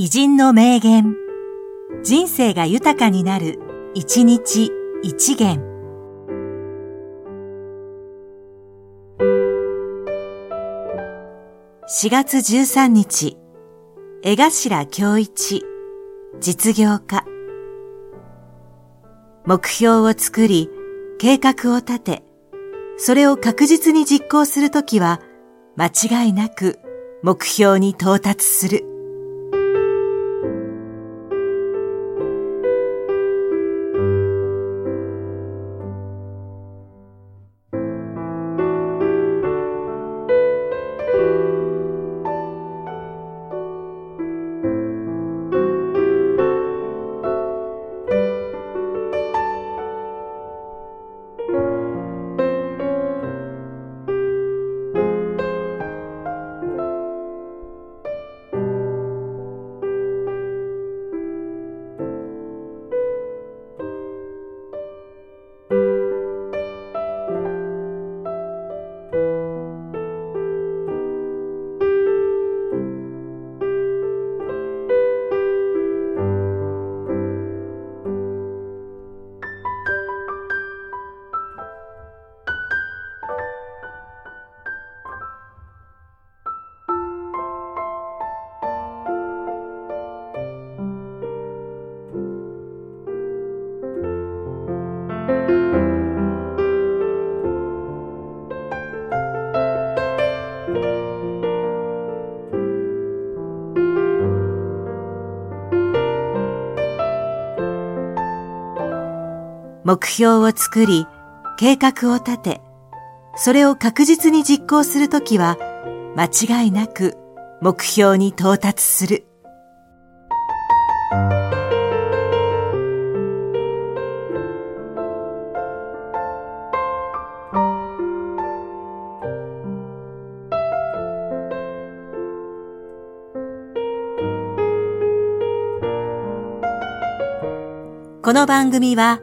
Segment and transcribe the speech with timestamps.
[0.00, 1.16] 偉人の名言。
[2.04, 3.58] 人生が豊かになる、
[3.94, 4.70] 一日
[5.02, 5.58] 一元。
[11.88, 13.38] 4月13日、
[14.22, 15.64] 江頭京一、
[16.38, 17.24] 実業家。
[19.46, 20.70] 目標を作り、
[21.18, 22.22] 計画を立て、
[22.98, 25.20] それを確実に実行するときは、
[25.74, 26.78] 間違いなく
[27.24, 28.97] 目標に到達する。
[109.88, 111.06] 目標を作り、
[111.56, 112.60] 計画を立て、
[113.36, 115.56] それを確実に実行するときは、
[116.14, 116.26] 間
[116.64, 117.16] 違いなく
[117.62, 119.24] 目標に到達する。
[138.22, 139.22] この番組は、